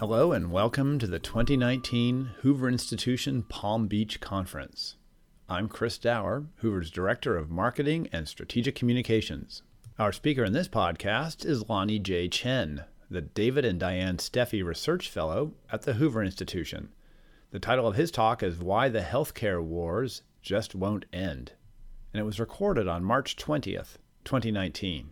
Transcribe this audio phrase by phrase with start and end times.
[0.00, 4.96] Hello and welcome to the 2019 Hoover Institution Palm Beach Conference.
[5.46, 9.62] I'm Chris Dauer, Hoover's Director of Marketing and Strategic Communications.
[9.98, 12.28] Our speaker in this podcast is Lanhee J.
[12.28, 16.88] Chen, the David and Diane Steffy Research Fellow at the Hoover Institution.
[17.50, 21.52] The title of his talk is Why the Healthcare Wars Just Won't End,
[22.14, 25.10] and it was recorded on March 20th, 2019.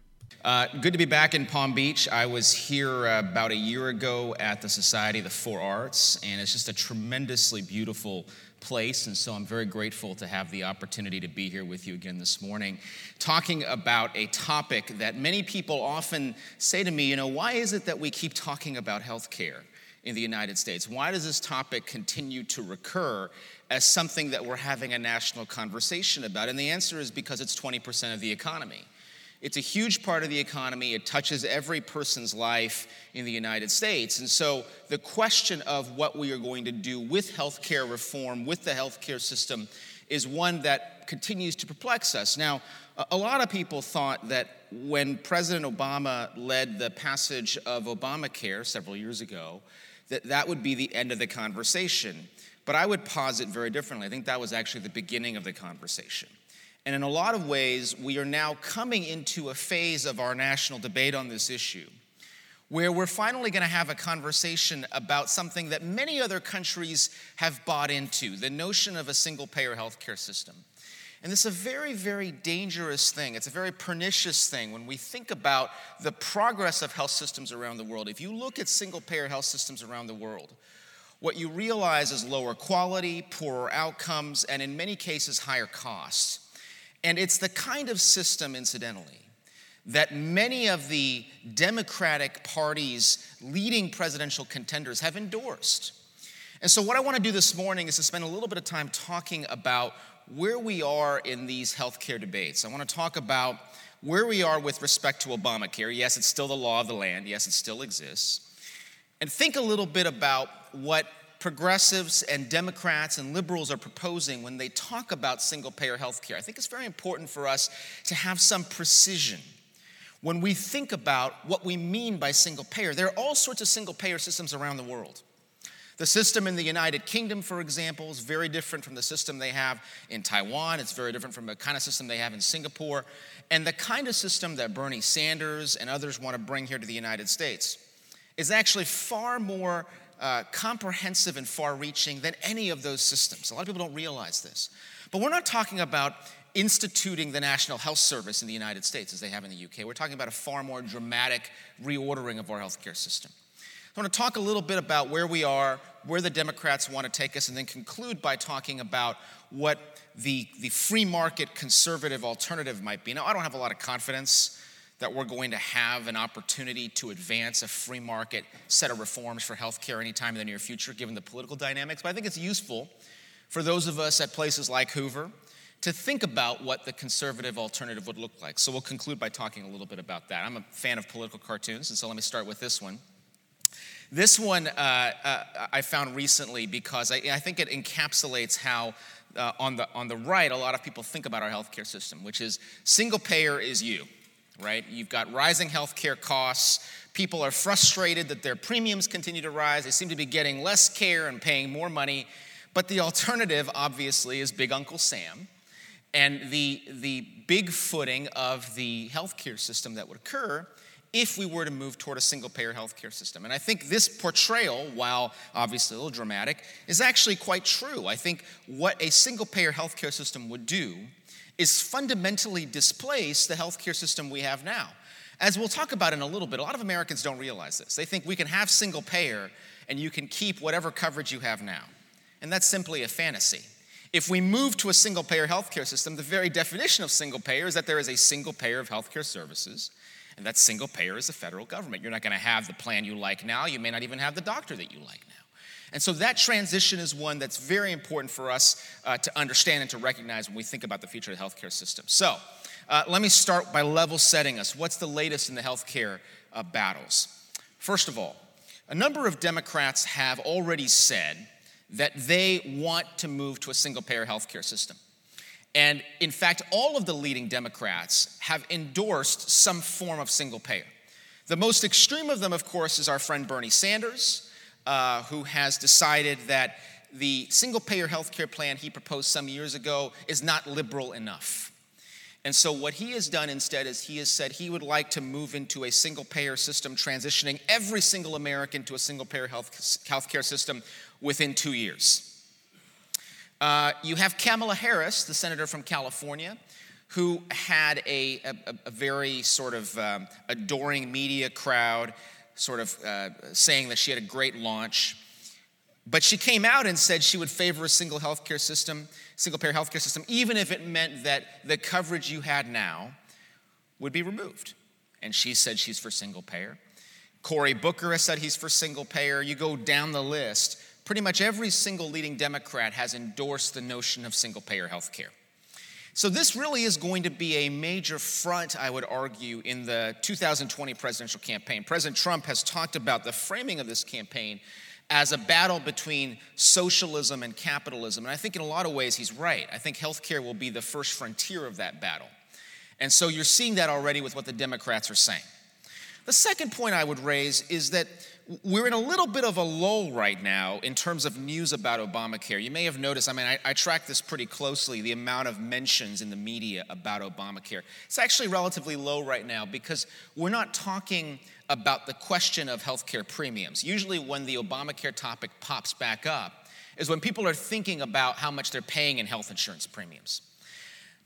[0.48, 2.08] Uh, good to be back in Palm Beach.
[2.08, 6.18] I was here uh, about a year ago at the Society of the Four Arts,
[6.22, 8.24] and it's just a tremendously beautiful
[8.60, 9.08] place.
[9.08, 12.18] And so I'm very grateful to have the opportunity to be here with you again
[12.18, 12.78] this morning,
[13.18, 17.74] talking about a topic that many people often say to me, you know, why is
[17.74, 19.62] it that we keep talking about healthcare?
[20.04, 20.88] in the United States?
[20.88, 23.28] Why does this topic continue to recur
[23.68, 26.48] as something that we're having a national conversation about?
[26.48, 28.86] And the answer is because it's 20% of the economy.
[29.40, 30.94] It's a huge part of the economy.
[30.94, 34.18] It touches every person's life in the United States.
[34.18, 38.64] And so the question of what we are going to do with healthcare reform, with
[38.64, 39.68] the healthcare system,
[40.08, 42.36] is one that continues to perplex us.
[42.36, 42.60] Now,
[43.12, 48.96] a lot of people thought that when President Obama led the passage of Obamacare several
[48.96, 49.60] years ago,
[50.08, 52.28] that that would be the end of the conversation.
[52.64, 54.06] But I would posit very differently.
[54.06, 56.28] I think that was actually the beginning of the conversation.
[56.88, 60.34] And in a lot of ways, we are now coming into a phase of our
[60.34, 61.86] national debate on this issue
[62.70, 67.62] where we're finally going to have a conversation about something that many other countries have
[67.66, 70.54] bought into the notion of a single payer healthcare system.
[71.22, 73.34] And this is a very, very dangerous thing.
[73.34, 75.68] It's a very pernicious thing when we think about
[76.00, 78.08] the progress of health systems around the world.
[78.08, 80.54] If you look at single payer health systems around the world,
[81.20, 86.47] what you realize is lower quality, poorer outcomes, and in many cases, higher costs.
[87.04, 89.20] And it's the kind of system, incidentally,
[89.86, 91.24] that many of the
[91.54, 95.92] Democratic Party's leading presidential contenders have endorsed.
[96.60, 98.58] And so, what I want to do this morning is to spend a little bit
[98.58, 99.94] of time talking about
[100.34, 102.64] where we are in these healthcare debates.
[102.64, 103.56] I want to talk about
[104.00, 105.94] where we are with respect to Obamacare.
[105.94, 108.44] Yes, it's still the law of the land, yes, it still exists.
[109.20, 111.06] And think a little bit about what
[111.38, 116.36] progressives and Democrats and liberals are proposing when they talk about single payer health care.
[116.36, 117.70] I think it's very important for us
[118.04, 119.40] to have some precision
[120.20, 122.92] when we think about what we mean by single payer.
[122.92, 125.22] There are all sorts of single payer systems around the world.
[125.98, 129.50] The system in the United Kingdom, for example, is very different from the system they
[129.50, 130.78] have in Taiwan.
[130.78, 133.04] It's very different from the kind of system they have in Singapore.
[133.50, 136.86] And the kind of system that Bernie Sanders and others want to bring here to
[136.86, 137.78] the United States
[138.36, 139.86] is actually far more
[140.20, 143.50] uh, comprehensive and far reaching than any of those systems.
[143.50, 144.70] A lot of people don't realize this.
[145.10, 146.14] But we're not talking about
[146.54, 149.86] instituting the National Health Service in the United States as they have in the UK.
[149.86, 151.50] We're talking about a far more dramatic
[151.82, 153.30] reordering of our healthcare system.
[153.96, 157.04] I want to talk a little bit about where we are, where the Democrats want
[157.04, 159.16] to take us, and then conclude by talking about
[159.50, 159.78] what
[160.14, 163.12] the, the free market conservative alternative might be.
[163.12, 164.60] Now, I don't have a lot of confidence
[164.98, 169.44] that we're going to have an opportunity to advance a free market set of reforms
[169.44, 172.02] for healthcare anytime in the near future, given the political dynamics.
[172.02, 172.88] But I think it's useful
[173.48, 175.30] for those of us at places like Hoover
[175.82, 178.58] to think about what the conservative alternative would look like.
[178.58, 180.44] So we'll conclude by talking a little bit about that.
[180.44, 182.98] I'm a fan of political cartoons, and so let me start with this one.
[184.10, 188.94] This one uh, uh, I found recently because I, I think it encapsulates how
[189.36, 192.24] uh, on, the, on the right, a lot of people think about our healthcare system,
[192.24, 194.04] which is single payer is you
[194.60, 194.84] right?
[194.90, 196.88] You've got rising healthcare costs.
[197.14, 199.84] People are frustrated that their premiums continue to rise.
[199.84, 202.26] They seem to be getting less care and paying more money.
[202.74, 205.48] But the alternative, obviously, is Big Uncle Sam.
[206.14, 210.66] And the, the big footing of the healthcare system that would occur
[211.12, 213.44] if we were to move toward a single payer healthcare system.
[213.44, 218.06] And I think this portrayal, while obviously a little dramatic, is actually quite true.
[218.06, 220.96] I think what a single payer healthcare system would do
[221.58, 224.88] is fundamentally displace the healthcare system we have now.
[225.40, 227.94] As we'll talk about in a little bit, a lot of Americans don't realize this.
[227.94, 229.50] They think we can have single payer
[229.88, 231.82] and you can keep whatever coverage you have now.
[232.42, 233.62] And that's simply a fantasy.
[234.12, 237.66] If we move to a single payer healthcare system, the very definition of single payer
[237.66, 239.90] is that there is a single payer of healthcare services,
[240.36, 242.02] and that single payer is the federal government.
[242.02, 244.34] You're not going to have the plan you like now, you may not even have
[244.34, 245.37] the doctor that you like now.
[245.92, 249.90] And so that transition is one that's very important for us uh, to understand and
[249.90, 252.04] to recognize when we think about the future of the healthcare system.
[252.08, 252.36] So
[252.88, 254.76] uh, let me start by level setting us.
[254.76, 256.18] What's the latest in the healthcare
[256.52, 257.28] uh, battles?
[257.78, 258.36] First of all,
[258.88, 261.36] a number of Democrats have already said
[261.90, 264.96] that they want to move to a single payer healthcare system.
[265.74, 270.86] And in fact, all of the leading Democrats have endorsed some form of single payer.
[271.46, 274.47] The most extreme of them, of course, is our friend Bernie Sanders.
[274.88, 276.78] Uh, who has decided that
[277.12, 281.70] the single payer health care plan he proposed some years ago is not liberal enough.
[282.42, 285.20] And so, what he has done instead is he has said he would like to
[285.20, 290.28] move into a single payer system, transitioning every single American to a single payer health
[290.30, 290.82] care system
[291.20, 292.42] within two years.
[293.60, 296.56] Uh, you have Kamala Harris, the senator from California,
[297.08, 302.14] who had a, a, a very sort of um, adoring media crowd,
[302.58, 305.16] sort of uh, saying that she had a great launch.
[306.06, 309.72] But she came out and said she would favor a single healthcare system, single payer
[309.72, 313.12] healthcare system, even if it meant that the coverage you had now
[313.98, 314.74] would be removed.
[315.22, 316.78] And she said she's for single payer.
[317.42, 319.42] Cory Booker has said he's for single payer.
[319.42, 324.24] You go down the list, pretty much every single leading Democrat has endorsed the notion
[324.24, 325.30] of single payer health care.
[326.18, 330.16] So, this really is going to be a major front, I would argue, in the
[330.22, 331.84] 2020 presidential campaign.
[331.84, 334.58] President Trump has talked about the framing of this campaign
[335.10, 338.24] as a battle between socialism and capitalism.
[338.24, 339.68] And I think in a lot of ways he's right.
[339.72, 342.26] I think healthcare will be the first frontier of that battle.
[342.98, 345.44] And so you're seeing that already with what the Democrats are saying.
[346.28, 348.06] The second point I would raise is that
[348.62, 352.00] we're in a little bit of a lull right now in terms of news about
[352.00, 352.62] Obamacare.
[352.62, 355.58] You may have noticed, I mean, I, I, track this pretty closely, the amount of
[355.58, 357.80] mentions in the media about Obamacare.
[358.04, 361.38] It's actually relatively low right now because we're not talking
[361.70, 363.82] about the question of healthcare premiums.
[363.82, 366.66] Usually, when the Obamacare topic pops back up,
[366.98, 370.42] is when people are thinking about how much they're paying in health insurance premiums.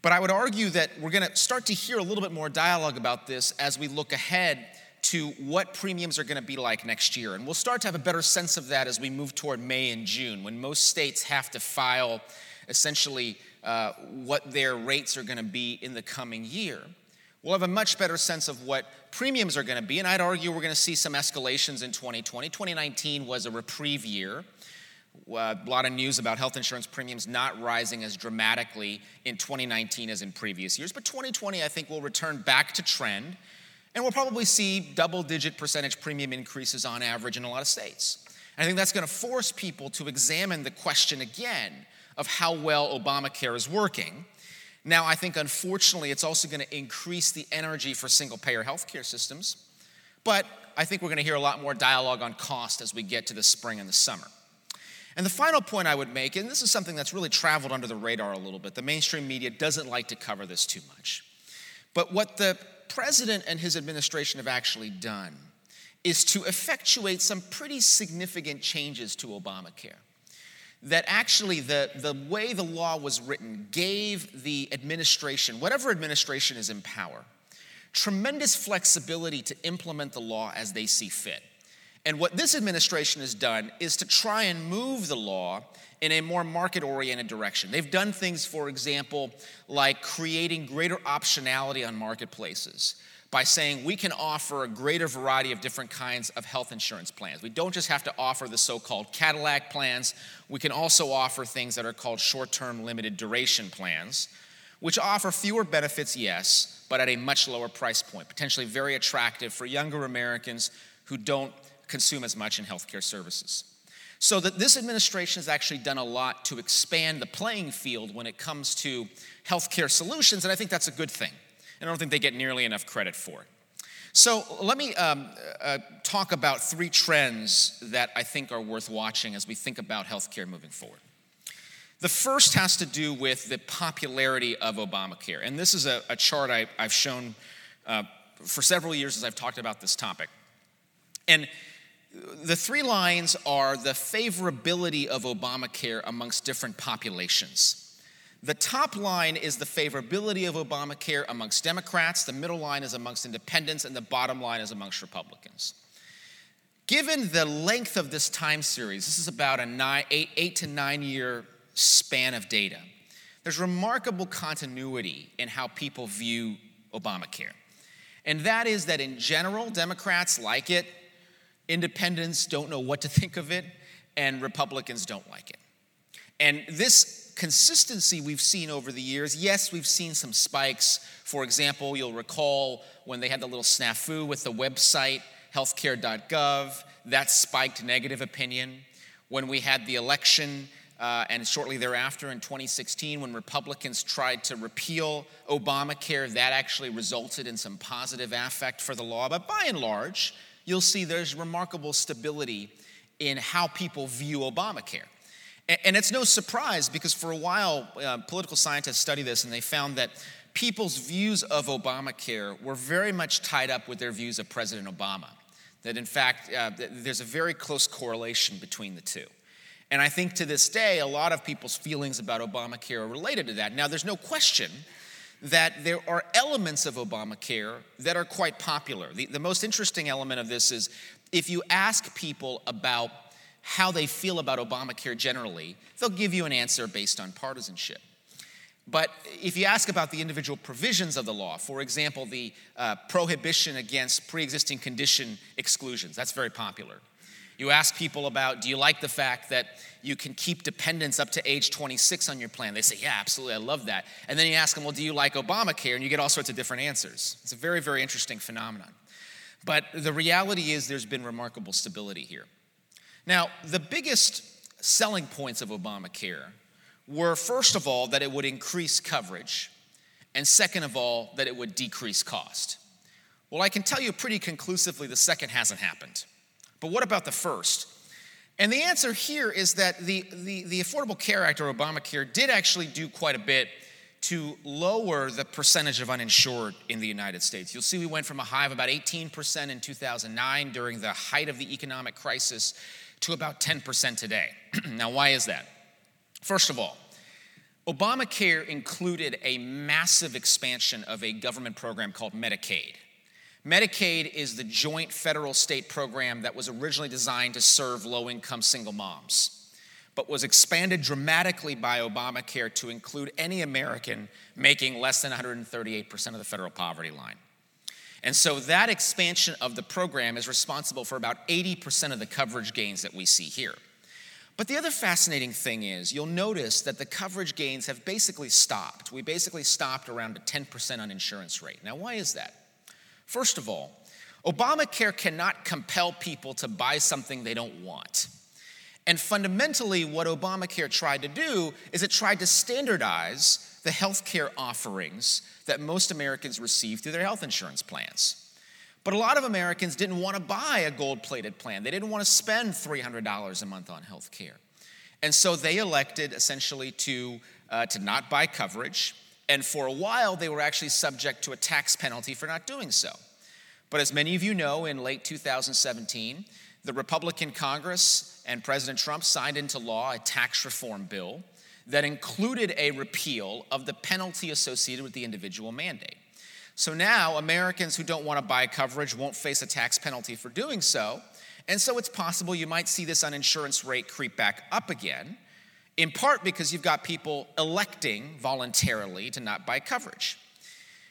[0.01, 2.49] But I would argue that we're going to start to hear a little bit more
[2.49, 4.65] dialogue about this as we look ahead
[5.03, 7.35] to what premiums are going to be like next year.
[7.35, 9.91] And we'll start to have a better sense of that as we move toward May
[9.91, 12.21] and June, when most states have to file
[12.69, 16.81] essentially uh, what their rates are going to be in the coming year
[17.43, 19.99] we'll have a much better sense of what premiums are going to be.
[19.99, 22.49] And I'd argue we're going to see some escalations in 2020.
[22.49, 24.45] 2019 was a reprieve year.
[25.31, 30.09] Uh, a lot of news about health insurance premiums not rising as dramatically in 2019
[30.09, 30.93] as in previous years.
[30.93, 33.37] But 2020, I think, will return back to trend.
[33.95, 37.69] And we'll probably see double digit percentage premium increases on average in a lot of
[37.69, 38.25] states.
[38.57, 41.73] And I think that's going to force people to examine the question again
[42.17, 44.25] of how well Obamacare is working
[44.85, 49.05] now, I think unfortunately, it's also going to increase the energy for single payer healthcare
[49.05, 49.57] systems.
[50.25, 50.45] But
[50.77, 53.27] I think we're going to hear a lot more dialogue on cost as we get
[53.29, 54.27] to the spring and the summer.
[55.17, 57.87] And the final point I would make, and this is something that's really traveled under
[57.87, 61.23] the radar a little bit, the mainstream media doesn't like to cover this too much.
[61.95, 62.57] But what the
[62.95, 65.37] president and his administration have actually done
[66.05, 69.95] is to effectuate some pretty significant changes to Obamacare
[70.83, 76.71] that actually the, the way the law was written gave the administration, whatever administration is
[76.71, 77.25] in power,
[77.93, 81.43] tremendous flexibility to implement the law as they see fit.
[82.05, 85.63] And what this administration has done is to try and move the law
[86.01, 87.71] in a more market oriented direction.
[87.71, 89.31] They've done things, for example,
[89.69, 92.97] like creating greater optionality on marketplaces
[93.31, 97.41] by saying we can offer a greater variety of different kinds of health insurance plans.
[97.41, 100.15] We don't just have to offer the so called Cadillac plans,
[100.49, 104.29] we can also offer things that are called short term limited duration plans,
[104.81, 109.53] which offer fewer benefits, yes, but at a much lower price point, potentially very attractive
[109.55, 110.71] for younger Americans
[111.05, 111.53] who don't
[111.93, 113.65] consume as much in healthcare services.
[114.19, 118.27] So that this administration has actually done a lot to expand the playing field when
[118.27, 119.07] it comes to
[119.47, 121.33] healthcare solutions, and I think that's a good thing.
[121.81, 123.49] And I don't think they get nearly enough credit for it.
[124.15, 125.29] So let me um,
[125.61, 130.07] uh, talk about three trends that I think are worth watching as we think about
[130.07, 131.01] healthcare moving forward.
[132.01, 135.41] The first has to do with the popularity of Obamacare.
[135.43, 137.35] And this is a, a chart I, have shown
[137.87, 138.03] uh,
[138.37, 140.29] for several years as I've talked about this topic.
[141.29, 141.49] And
[142.45, 147.99] the three lines are the favorability of Obamacare amongst different populations.
[148.43, 153.25] The top line is the favorability of Obamacare amongst Democrats, the middle line is amongst
[153.25, 155.75] independents, and the bottom line is amongst Republicans.
[156.89, 160.67] Given the length of this time series, this is about a nine, eight, eight to
[160.67, 162.79] nine year span of data,
[163.45, 166.57] there's remarkable continuity in how people view
[166.93, 167.53] Obamacare.
[168.25, 170.87] And that is that in general, Democrats like it,
[171.69, 173.65] independents don't know what to think of it,
[174.17, 175.59] and Republicans don't like it.
[176.41, 179.37] And this consistency we've seen over the years.
[179.37, 180.99] Yes, we've seen some spikes.
[181.25, 185.23] For example, you'll recall when they had the little snafu with the website
[185.55, 188.79] healthcare.gov, that spiked negative opinion.
[189.29, 194.57] When we had the election, uh, and shortly thereafter in 2016, when Republicans tried to
[194.57, 199.29] repeal Obamacare, that actually resulted in some positive affect for the law.
[199.29, 202.71] But by and large, you'll see there's remarkable stability
[203.19, 205.05] in how people view Obamacare.
[205.85, 209.61] And it's no surprise because for a while, uh, political scientists studied this and they
[209.61, 210.11] found that
[210.55, 215.29] people's views of Obamacare were very much tied up with their views of President Obama.
[215.83, 219.27] That in fact, uh, there's a very close correlation between the two.
[219.91, 223.47] And I think to this day, a lot of people's feelings about Obamacare are related
[223.49, 223.75] to that.
[223.75, 224.71] Now, there's no question
[225.43, 229.13] that there are elements of Obamacare that are quite popular.
[229.13, 230.89] The, the most interesting element of this is
[231.33, 233.11] if you ask people about
[233.63, 237.99] how they feel about Obamacare generally, they'll give you an answer based on partisanship.
[238.89, 242.97] But if you ask about the individual provisions of the law, for example, the uh,
[243.09, 246.97] prohibition against pre existing condition exclusions, that's very popular.
[247.59, 249.67] You ask people about, do you like the fact that
[250.03, 252.75] you can keep dependents up to age 26 on your plan?
[252.75, 254.07] They say, yeah, absolutely, I love that.
[254.29, 255.95] And then you ask them, well, do you like Obamacare?
[255.95, 257.37] And you get all sorts of different answers.
[257.43, 258.91] It's a very, very interesting phenomenon.
[259.65, 262.47] But the reality is there's been remarkable stability here.
[263.27, 264.43] Now, the biggest
[264.85, 266.47] selling points of Obamacare
[267.07, 269.71] were first of all, that it would increase coverage,
[270.35, 272.79] and second of all, that it would decrease cost.
[273.51, 276.25] Well, I can tell you pretty conclusively the second hasn't happened.
[276.83, 277.87] But what about the first?
[278.59, 282.51] And the answer here is that the, the, the Affordable Care Act or Obamacare did
[282.51, 283.69] actually do quite a bit
[284.23, 287.73] to lower the percentage of uninsured in the United States.
[287.73, 291.49] You'll see we went from a high of about 18% in 2009 during the height
[291.49, 292.75] of the economic crisis
[293.21, 294.51] to about 10% today.
[294.91, 295.67] now, why is that?
[296.43, 296.97] First of all,
[297.87, 302.95] Obamacare included a massive expansion of a government program called Medicaid.
[303.67, 308.61] Medicaid is the joint federal state program that was originally designed to serve low income
[308.61, 309.71] single moms,
[310.17, 316.39] but was expanded dramatically by Obamacare to include any American making less than 138% of
[316.39, 317.37] the federal poverty line.
[318.25, 322.73] And so that expansion of the program is responsible for about 80% of the coverage
[322.73, 323.75] gains that we see here.
[324.57, 329.13] But the other fascinating thing is you'll notice that the coverage gains have basically stopped.
[329.13, 331.79] We basically stopped around a 10% uninsurance rate.
[331.85, 332.62] Now, why is that?
[333.33, 333.91] First of all,
[334.45, 338.29] Obamacare cannot compel people to buy something they don't want.
[339.07, 344.51] And fundamentally, what Obamacare tried to do is it tried to standardize the health care
[344.59, 348.53] offerings that most Americans receive through their health insurance plans.
[349.03, 351.85] But a lot of Americans didn't want to buy a gold plated plan.
[351.85, 354.59] They didn't want to spend $300 a month on health care.
[355.23, 359.15] And so they elected essentially to, uh, to not buy coverage.
[359.49, 362.91] And for a while, they were actually subject to a tax penalty for not doing
[362.91, 363.11] so.
[363.91, 366.45] But as many of you know, in late 2017,
[366.85, 371.43] the Republican Congress and President Trump signed into law a tax reform bill
[371.87, 376.17] that included a repeal of the penalty associated with the individual mandate.
[376.75, 380.49] So now Americans who don't want to buy coverage won't face a tax penalty for
[380.49, 381.21] doing so.
[381.69, 385.37] And so it's possible you might see this uninsurance rate creep back up again,
[385.97, 390.39] in part because you've got people electing voluntarily to not buy coverage.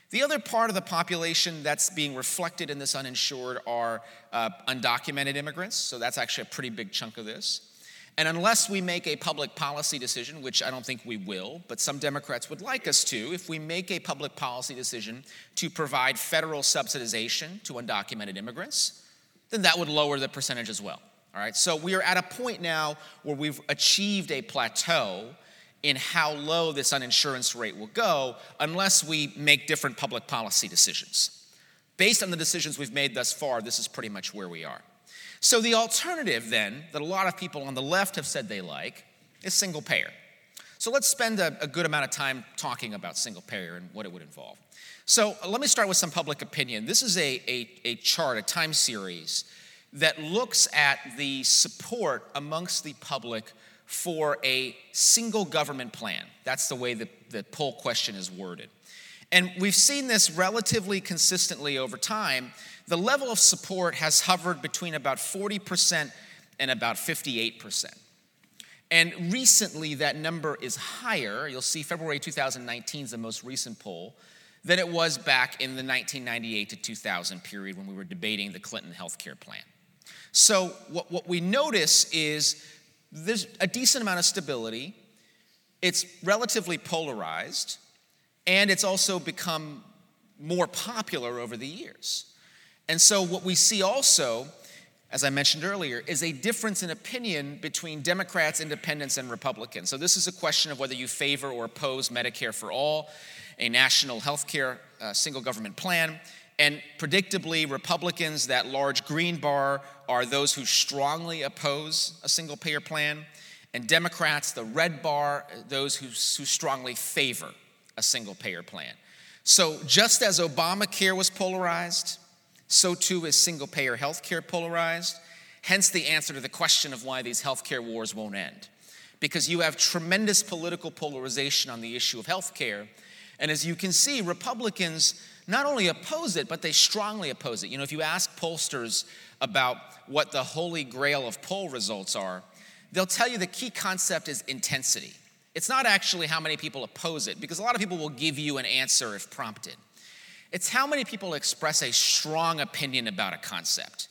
[0.10, 4.02] The other part of the population that's being reflected in this uninsured are
[4.34, 7.62] uh, undocumented immigrants, so that's actually a pretty big chunk of this.
[8.18, 11.80] And unless we make a public policy decision, which I don't think we will, but
[11.80, 15.24] some Democrats would like us to, if we make a public policy decision
[15.56, 19.08] to provide federal subsidization to undocumented immigrants,
[19.50, 21.02] then that would lower the percentage as well.
[21.34, 25.30] All right, so we are at a point now where we've achieved a plateau
[25.82, 31.48] in how low this uninsurance rate will go unless we make different public policy decisions.
[31.96, 34.82] Based on the decisions we've made thus far, this is pretty much where we are.
[35.40, 38.62] So, the alternative then, that a lot of people on the left have said they
[38.62, 39.06] like,
[39.42, 40.12] is single payer.
[40.78, 44.06] So, let's spend a, a good amount of time talking about single payer and what
[44.06, 44.58] it would involve.
[45.06, 46.86] So, let me start with some public opinion.
[46.86, 49.46] This is a, a, a chart, a time series
[49.94, 53.52] that looks at the support amongst the public
[53.86, 56.24] for a single government plan.
[56.46, 58.70] That's the way the, the poll question is worded.
[59.34, 62.52] And we've seen this relatively consistently over time
[62.88, 66.12] the level of support has hovered between about 40%
[66.60, 67.86] and about 58%.
[68.90, 71.48] And recently, that number is higher.
[71.48, 74.16] You'll see February 2019 is the most recent poll
[74.66, 78.60] than it was back in the 1998 to 2000 period when we were debating the
[78.60, 79.62] Clinton healthcare plan.
[80.32, 82.66] So, what, what we notice is
[83.12, 84.96] there's a decent amount of stability,
[85.82, 87.78] it's relatively polarized,
[88.48, 89.84] and it's also become
[90.40, 92.34] more popular over the years.
[92.88, 94.48] And so, what we see also,
[95.12, 99.90] as I mentioned earlier, is a difference in opinion between Democrats, independents, and Republicans.
[99.90, 103.10] So, this is a question of whether you favor or oppose Medicare for all,
[103.60, 106.20] a national health care uh, single government plan.
[106.62, 112.80] And predictably, Republicans, that large green bar, are those who strongly oppose a single payer
[112.80, 113.26] plan.
[113.74, 117.50] And Democrats, the red bar, those who, who strongly favor
[117.98, 118.94] a single payer plan.
[119.44, 122.20] So, just as Obamacare was polarized,
[122.68, 125.18] so too is single payer health care polarized.
[125.64, 128.70] Hence, the answer to the question of why these healthcare wars won't end.
[129.20, 132.88] Because you have tremendous political polarization on the issue of healthcare.
[133.40, 135.16] And as you can see, Republicans
[135.48, 137.70] not only oppose it, but they strongly oppose it.
[137.70, 139.06] You know, if you ask pollsters
[139.40, 142.44] about what the holy grail of poll results are,
[142.92, 145.14] they'll tell you the key concept is intensity.
[145.54, 148.40] It's not actually how many people oppose it, because a lot of people will give
[148.40, 149.76] you an answer if prompted.
[150.52, 154.10] It's how many people express a strong opinion about a concept.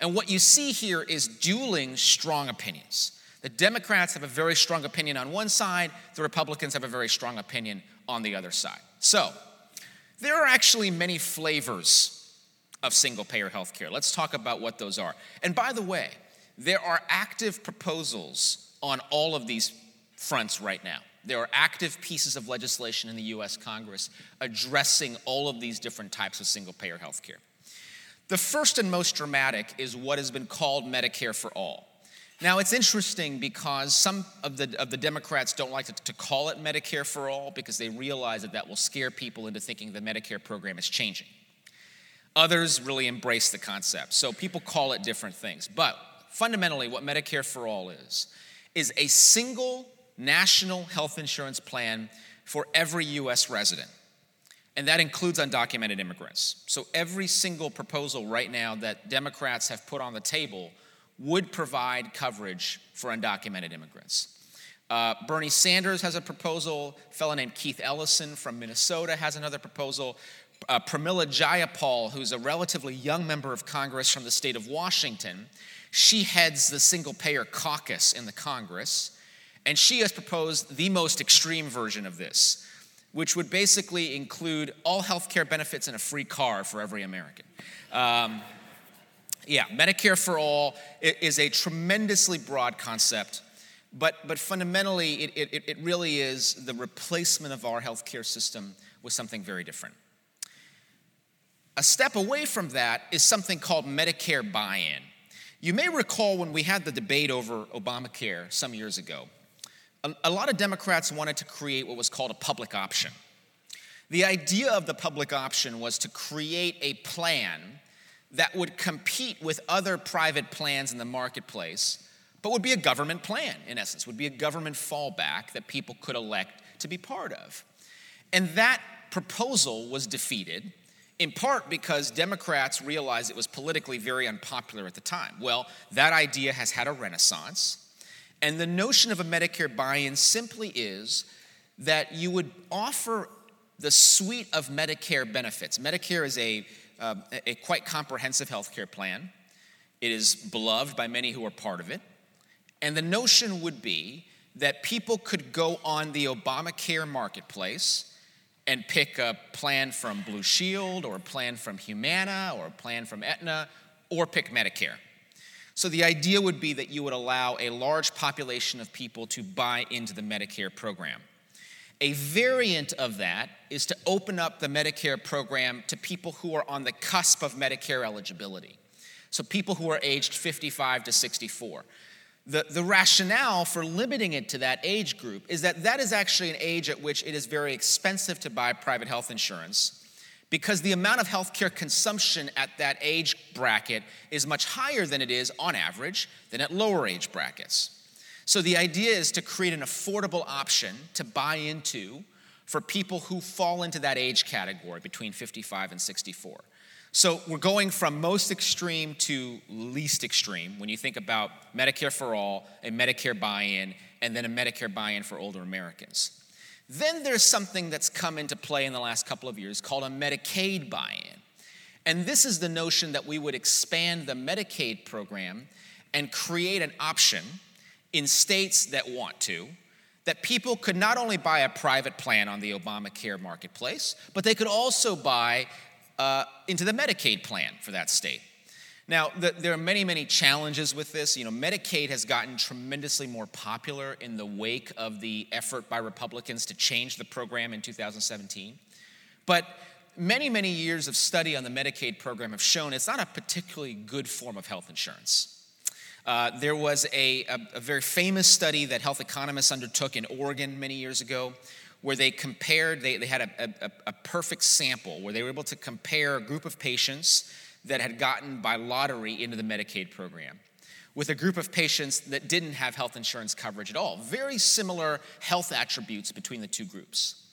[0.00, 3.12] And what you see here is dueling strong opinions.
[3.42, 7.08] The Democrats have a very strong opinion on one side, the Republicans have a very
[7.08, 8.80] strong opinion on the other side.
[8.98, 9.30] So,
[10.20, 12.16] there are actually many flavors
[12.82, 13.90] of single payer health care.
[13.90, 15.14] Let's talk about what those are.
[15.42, 16.10] And by the way,
[16.56, 19.72] there are active proposals on all of these
[20.16, 20.98] fronts right now.
[21.24, 24.10] There are active pieces of legislation in the US Congress
[24.40, 27.38] addressing all of these different types of single payer health care.
[28.28, 31.89] The first and most dramatic is what has been called Medicare for All.
[32.42, 36.48] Now, it's interesting because some of the, of the Democrats don't like to, to, call
[36.48, 40.00] it Medicare for All because they realize that that will scare people into thinking the
[40.00, 41.26] Medicare program is changing.
[42.34, 45.68] Others really embrace the concept, so people call it different things.
[45.68, 45.96] But
[46.30, 48.28] fundamentally, what Medicare for All is,
[48.74, 52.08] is a single national health insurance plan
[52.46, 53.88] for every US resident.
[54.76, 56.62] And that includes undocumented immigrants.
[56.66, 60.70] So every single proposal right now that Democrats have put on the table
[61.20, 64.28] would provide coverage for undocumented immigrants.
[64.88, 66.98] Uh, Bernie Sanders has a proposal.
[67.10, 70.16] A fellow named Keith Ellison from Minnesota has another proposal.
[70.68, 75.46] Uh, Pramila Jayapal, who's a relatively young member of Congress from the state of Washington,
[75.90, 79.16] she heads the single payer caucus in the Congress.
[79.64, 82.66] And she has proposed the most extreme version of this,
[83.12, 87.44] which would basically include all health care benefits and a free car for every American.
[87.92, 88.40] Um,
[89.50, 93.42] yeah, Medicare for all is a tremendously broad concept,
[93.92, 99.12] but, but fundamentally, it, it, it really is the replacement of our healthcare system with
[99.12, 99.96] something very different.
[101.76, 105.02] A step away from that is something called Medicare buy in.
[105.60, 109.28] You may recall when we had the debate over Obamacare some years ago,
[110.04, 113.10] a, a lot of Democrats wanted to create what was called a public option.
[114.10, 117.80] The idea of the public option was to create a plan
[118.32, 122.06] that would compete with other private plans in the marketplace,
[122.42, 125.96] but would be a government plan, in essence, would be a government fallback that people
[126.00, 127.64] could elect to be part of.
[128.32, 130.72] And that proposal was defeated
[131.18, 135.34] in part because Democrats realized it was politically very unpopular at the time.
[135.40, 137.76] Well, that idea has had a renaissance.
[138.40, 141.26] And the notion of a Medicare buy in simply is
[141.78, 143.28] that you would offer
[143.78, 145.76] the suite of Medicare benefits.
[145.76, 146.66] Medicare is a,
[147.00, 149.30] uh, a quite comprehensive health care plan,
[150.00, 152.00] it is beloved by many who are part of it.
[152.82, 154.24] And the notion would be
[154.56, 158.06] that people could go on the Obamacare marketplace
[158.66, 163.04] and pick a plan from Blue Shield or a plan from Humana or a plan
[163.04, 163.68] from Aetna
[164.10, 164.96] or pick Medicare.
[165.74, 169.42] So the idea would be that you would allow a large population of people to
[169.42, 171.20] buy into the Medicare program.
[172.00, 176.64] A variant of that is to open up the Medicare program to people who are
[176.68, 178.78] on the cusp of Medicare eligibility.
[179.30, 181.84] So people who are aged 55 to 64.
[182.46, 186.50] The, the rationale for limiting it to that age group is that that is actually
[186.50, 190.04] an age at which it is very expensive to buy private health insurance
[190.48, 195.30] because the amount of healthcare consumption at that age bracket is much higher than it
[195.30, 197.99] is on average than at lower age brackets.
[198.50, 202.24] So the idea is to create an affordable option to buy into
[202.66, 206.60] for people who fall into that age category between 55 and 64.
[207.12, 212.34] So we're going from most extreme to least extreme when you think about Medicare for
[212.34, 216.32] all, a Medicare buy in, and then a Medicare buy in for older Americans.
[216.88, 220.08] Then there's something that's come into play in the last couple of years called a
[220.08, 221.40] Medicaid buy in.
[222.04, 225.68] And this is the notion that we would expand the Medicaid program
[226.12, 227.44] and create an option
[228.12, 229.68] in states that want to
[230.24, 234.54] that people could not only buy a private plan on the Obamacare marketplace, but they
[234.54, 235.66] could also buy
[236.18, 238.40] uh, into the Medicaid plan for that state.
[239.08, 241.36] Now, the, there are many, many challenges with this.
[241.36, 245.98] You know, Medicaid has gotten tremendously more popular in the wake of the effort by
[245.98, 248.78] Republicans to change the program in 2017.
[249.46, 249.64] But
[250.16, 253.94] many, many years of study on the Medicaid program have shown it's not a particularly
[253.94, 255.59] good form of health insurance.
[256.26, 260.78] Uh, there was a, a, a, very famous study that health economists undertook in Oregon
[260.78, 261.54] many years ago
[262.02, 265.76] where they compared, they, they had a, a perfect sample where they were able to
[265.76, 267.52] compare a group of patients
[267.84, 270.58] that had gotten by lottery into the Medicaid program
[271.14, 274.18] with a group of patients that didn't have health insurance coverage at all.
[274.18, 277.46] Very similar health attributes between the two groups.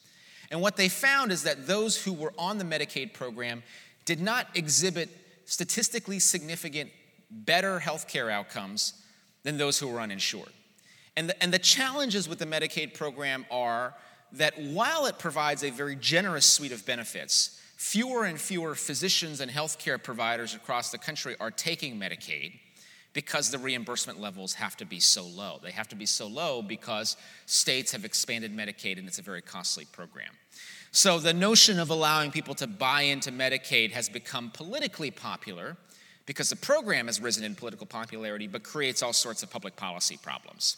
[0.50, 3.62] And what they found is that those who were on the Medicaid program
[4.04, 5.10] did not exhibit
[5.44, 6.90] statistically significant
[7.30, 8.94] better health care outcomes
[9.42, 10.52] than those who are uninsured.
[11.16, 13.94] And the, and the challenges with the Medicaid program are
[14.32, 19.50] that while it provides a very generous suite of benefits, fewer and fewer physicians and
[19.50, 22.58] healthcare providers across the country are taking Medicaid
[23.14, 25.58] because the reimbursement levels have to be so low.
[25.62, 29.42] They have to be so low because states have expanded Medicaid and it's a very
[29.42, 30.30] costly program.
[30.90, 35.76] So the notion of allowing people to buy into Medicaid has become politically popular
[36.28, 40.18] because the program has risen in political popularity but creates all sorts of public policy
[40.22, 40.76] problems.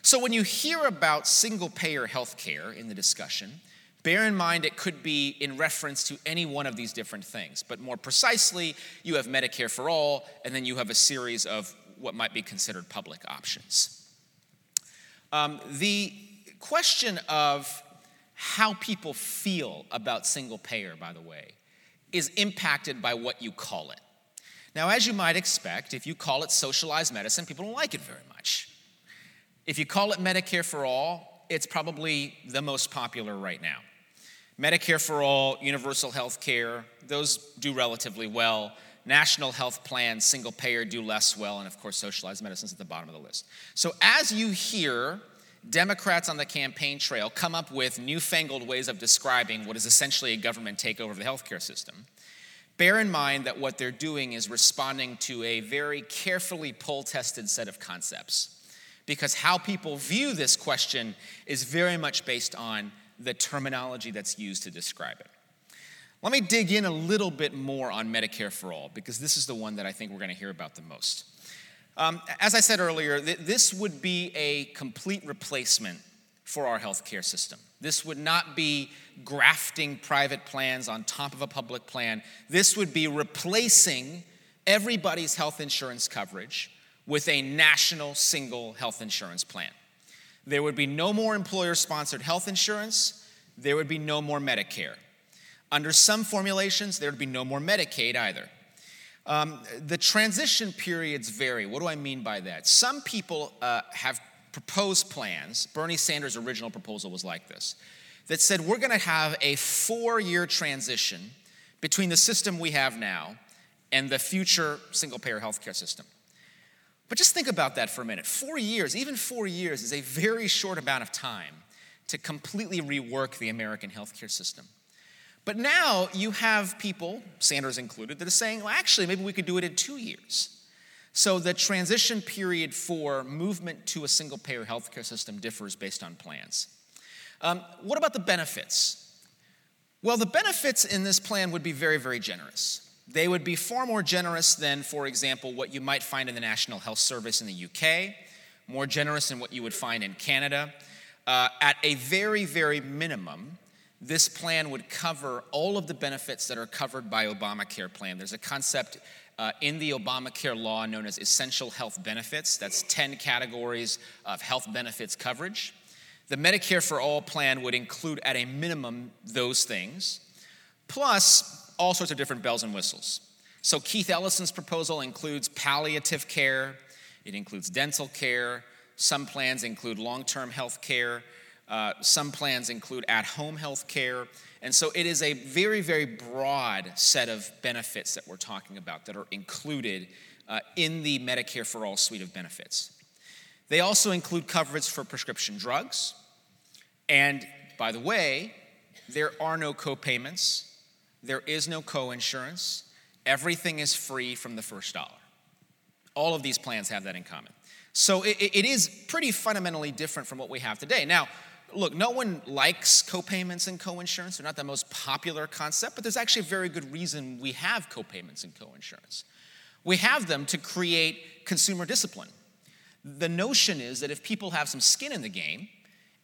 [0.00, 3.60] So when you hear about single payer health care in the discussion,
[4.02, 7.62] bear in mind it could be in reference to any one of these different things.
[7.62, 11.74] But more precisely, you have Medicare for all, and then you have a series of
[11.98, 14.10] what might be considered public options.
[15.32, 16.14] Um, the
[16.60, 17.82] question of
[18.32, 21.50] how people feel about single payer, by the way,
[22.10, 24.00] is impacted by what you call it.
[24.78, 28.00] Now, as you might expect, if you call it socialized medicine, people don't like it
[28.00, 28.68] very much.
[29.66, 33.78] If you call it Medicare for all, it's probably the most popular right now.
[34.56, 38.72] Medicare for all, universal health care, those do relatively well.
[39.04, 42.78] National health plans, single payer do less well, and of course, socialized medicine is at
[42.78, 43.46] the bottom of the list.
[43.74, 45.18] So, as you hear
[45.68, 50.34] Democrats on the campaign trail come up with newfangled ways of describing what is essentially
[50.34, 52.06] a government takeover of the healthcare system,
[52.78, 57.50] bear in mind that what they're doing is responding to a very carefully poll tested
[57.50, 58.54] set of concepts
[59.04, 61.14] because how people view this question
[61.46, 65.26] is very much based on the terminology that's used to describe it.
[66.22, 69.46] Let me dig in a little bit more on Medicare for All because this is
[69.46, 71.24] the one that I think we're going to hear about the most.
[71.96, 75.98] Um, as I said earlier, th- this would be a complete replacement
[76.44, 77.58] for our healthcare system.
[77.80, 78.90] This would not be
[79.24, 82.22] grafting private plans on top of a public plan.
[82.48, 84.24] This would be replacing
[84.66, 86.70] everybody's health insurance coverage
[87.06, 89.70] with a national single health insurance plan.
[90.46, 94.94] There would be no more employer sponsored health insurance, there would be no more Medicare.
[95.70, 98.48] Under some formulations, there would be no more Medicaid either.
[99.26, 101.66] Um, the transition periods vary.
[101.66, 102.66] What do I mean by that?
[102.66, 104.20] Some people uh, have
[104.52, 105.66] proposed plans.
[105.66, 107.76] Bernie Sanders' original proposal was like this
[108.28, 111.30] that said, we're going to have a four year transition
[111.80, 113.36] between the system we have now
[113.90, 116.06] and the future single payer healthcare system.
[117.08, 118.26] But just think about that for a minute.
[118.26, 121.54] Four years, even four years, is a very short amount of time
[122.08, 124.66] to completely rework the American healthcare system.
[125.46, 129.46] But now you have people, Sanders included, that are saying, well, actually, maybe we could
[129.46, 130.57] do it in two years.
[131.18, 136.14] So the transition period for movement to a single payer healthcare system differs based on
[136.14, 136.68] plans.
[137.40, 139.12] Um, what about the benefits?
[140.00, 142.88] Well, the benefits in this plan would be very, very generous.
[143.08, 146.40] They would be far more generous than, for example, what you might find in the
[146.40, 148.14] National Health Service in the UK,
[148.68, 150.72] more generous than what you would find in Canada.
[151.26, 153.58] Uh, at a very, very minimum,
[154.00, 158.18] this plan would cover all of the benefits that are covered by Obamacare plan.
[158.18, 158.98] There's a concept
[159.38, 162.56] uh, in the Obamacare law known as essential health benefits.
[162.56, 165.74] That's 10 categories of health benefits coverage.
[166.28, 170.20] The Medicare for All plan would include, at a minimum, those things,
[170.88, 173.20] plus all sorts of different bells and whistles.
[173.62, 176.76] So, Keith Ellison's proposal includes palliative care,
[177.24, 178.64] it includes dental care,
[178.96, 181.22] some plans include long term health care,
[181.68, 184.26] uh, some plans include at home health care.
[184.62, 189.06] And so, it is a very, very broad set of benefits that we're talking about
[189.06, 190.08] that are included
[190.48, 192.92] uh, in the Medicare for All suite of benefits.
[193.68, 196.14] They also include coverage for prescription drugs.
[197.08, 197.46] And
[197.78, 198.54] by the way,
[199.08, 200.68] there are no copayments
[201.22, 202.84] there is no co-insurance.
[203.26, 205.10] Everything is free from the first dollar.
[206.14, 207.52] All of these plans have that in common.
[207.92, 211.04] So it, it is pretty fundamentally different from what we have today.
[211.04, 211.28] Now,
[211.74, 214.38] look, no one likes copayments and co-insurance.
[214.38, 217.88] They're not the most popular concept, but there's actually a very good reason we have
[217.88, 219.24] copayments and co-insurance.
[219.84, 222.28] We have them to create consumer discipline.
[223.04, 225.68] The notion is that if people have some skin in the game,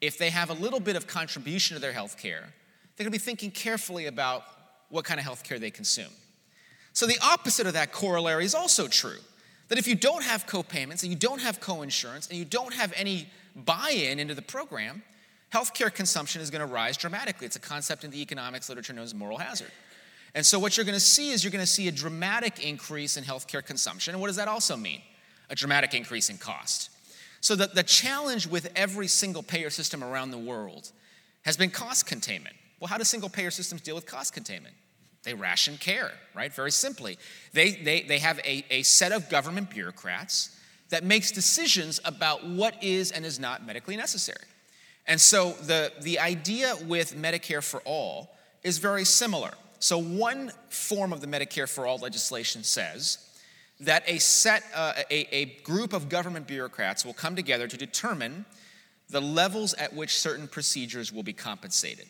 [0.01, 2.53] if they have a little bit of contribution to their health care,
[2.97, 4.43] they're going to be thinking carefully about
[4.91, 6.11] what kind of health care they consume.
[6.93, 9.19] So the opposite of that corollary is also true.
[9.69, 12.93] That if you don't have co-payments and you don't have co-insurance and you don't have
[12.97, 15.03] any buy-in into the program,
[15.55, 17.47] healthcare consumption is going to rise dramatically.
[17.47, 19.71] It's a concept in the economics literature known as moral hazard.
[20.35, 23.17] And so what you're going to see is you're going to see a dramatic increase
[23.17, 24.15] in healthcare consumption.
[24.15, 25.01] And what does that also mean?
[25.51, 26.91] A dramatic increase in cost.
[27.41, 30.91] So the, the challenge with every single payer system around the world
[31.43, 32.57] has been cost containment.
[32.81, 34.75] Well, how do single payer systems deal with cost containment?
[35.23, 36.53] They ration care, right?
[36.53, 37.17] Very simply.
[37.53, 42.83] They, they, they have a, a set of government bureaucrats that makes decisions about what
[42.83, 44.45] is and is not medically necessary.
[45.07, 49.53] And so the, the idea with Medicare for All is very similar.
[49.79, 53.19] So, one form of the Medicare for All legislation says
[53.81, 58.47] that a set, uh, a, a group of government bureaucrats will come together to determine
[59.11, 62.07] the levels at which certain procedures will be compensated.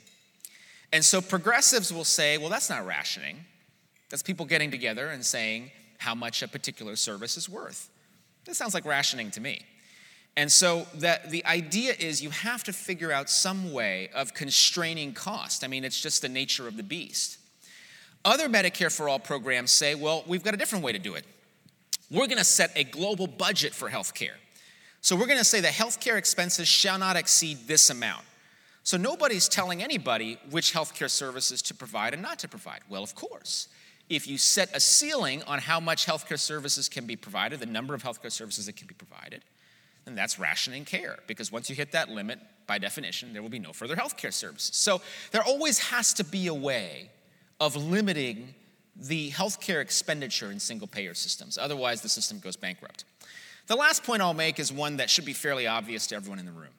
[0.93, 3.45] And so progressives will say, well, that's not rationing.
[4.11, 7.91] That's people getting together and saying how much a particular service is worth.
[8.45, 9.63] This sounds like rationing to me.
[10.37, 15.13] And so that the idea is you have to figure out some way of constraining
[15.13, 15.63] cost.
[15.63, 17.39] I mean, it's just the nature of the beast.
[18.25, 21.25] Other Medicare for All programs say, well, we've got a different way to do it.
[22.11, 24.37] We're going to set a global budget for healthcare.
[25.01, 28.25] So we're going to say that healthcare expenses shall not exceed this amount.
[28.83, 32.81] So nobody's telling anybody which healthcare services to provide and not to provide.
[32.89, 33.69] Well, of course.
[34.11, 37.95] If you set a ceiling on how much healthcare services can be provided, the number
[37.95, 39.43] of healthcare services that can be provided,
[40.05, 43.59] then that's rationing care because once you hit that limit, by definition, there will be
[43.59, 44.77] no further healthcare services.
[44.77, 45.01] So
[45.33, 47.11] there always has to be a way
[47.61, 48.55] of limiting
[48.97, 51.59] the healthcare expenditure in single payer systems.
[51.59, 53.05] Otherwise, the system goes bankrupt.
[53.67, 56.47] The last point I'll make is one that should be fairly obvious to everyone in
[56.47, 56.71] the room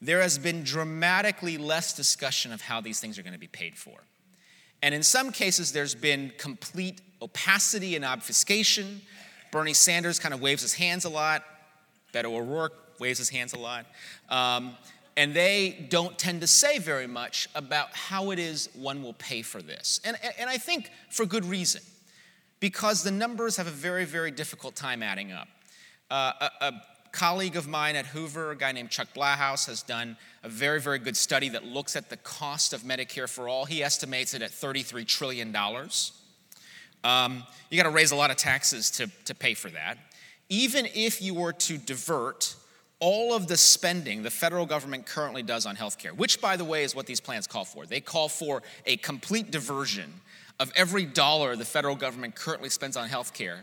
[0.00, 3.76] there has been dramatically less discussion of how these things are going to be paid
[3.76, 3.98] for.
[4.82, 9.02] And in some cases, there's been complete opacity and obfuscation.
[9.52, 11.44] Bernie Sanders kind of waves his hands a lot.
[12.12, 13.86] Beto O'Rourke waves his hands a lot.
[14.28, 14.76] Um,
[15.16, 19.42] and they don't tend to say very much about how it is one will pay
[19.42, 20.00] for this.
[20.04, 21.82] And, and I think for good reason,
[22.60, 25.48] because the numbers have a very, very difficult time adding up.
[26.10, 30.16] Uh, a, a colleague of mine at Hoover, a guy named Chuck Blahous, has done
[30.42, 33.64] a very, very good study that looks at the cost of Medicare for all.
[33.64, 35.54] He estimates it at $33 trillion.
[37.02, 39.98] Um, you got to raise a lot of taxes to, to pay for that.
[40.50, 42.54] Even if you were to divert
[42.98, 46.84] all of the spending the federal government currently does on healthcare, which, by the way,
[46.84, 47.86] is what these plans call for.
[47.86, 50.12] They call for a complete diversion
[50.58, 53.60] of every dollar the federal government currently spends on healthcare,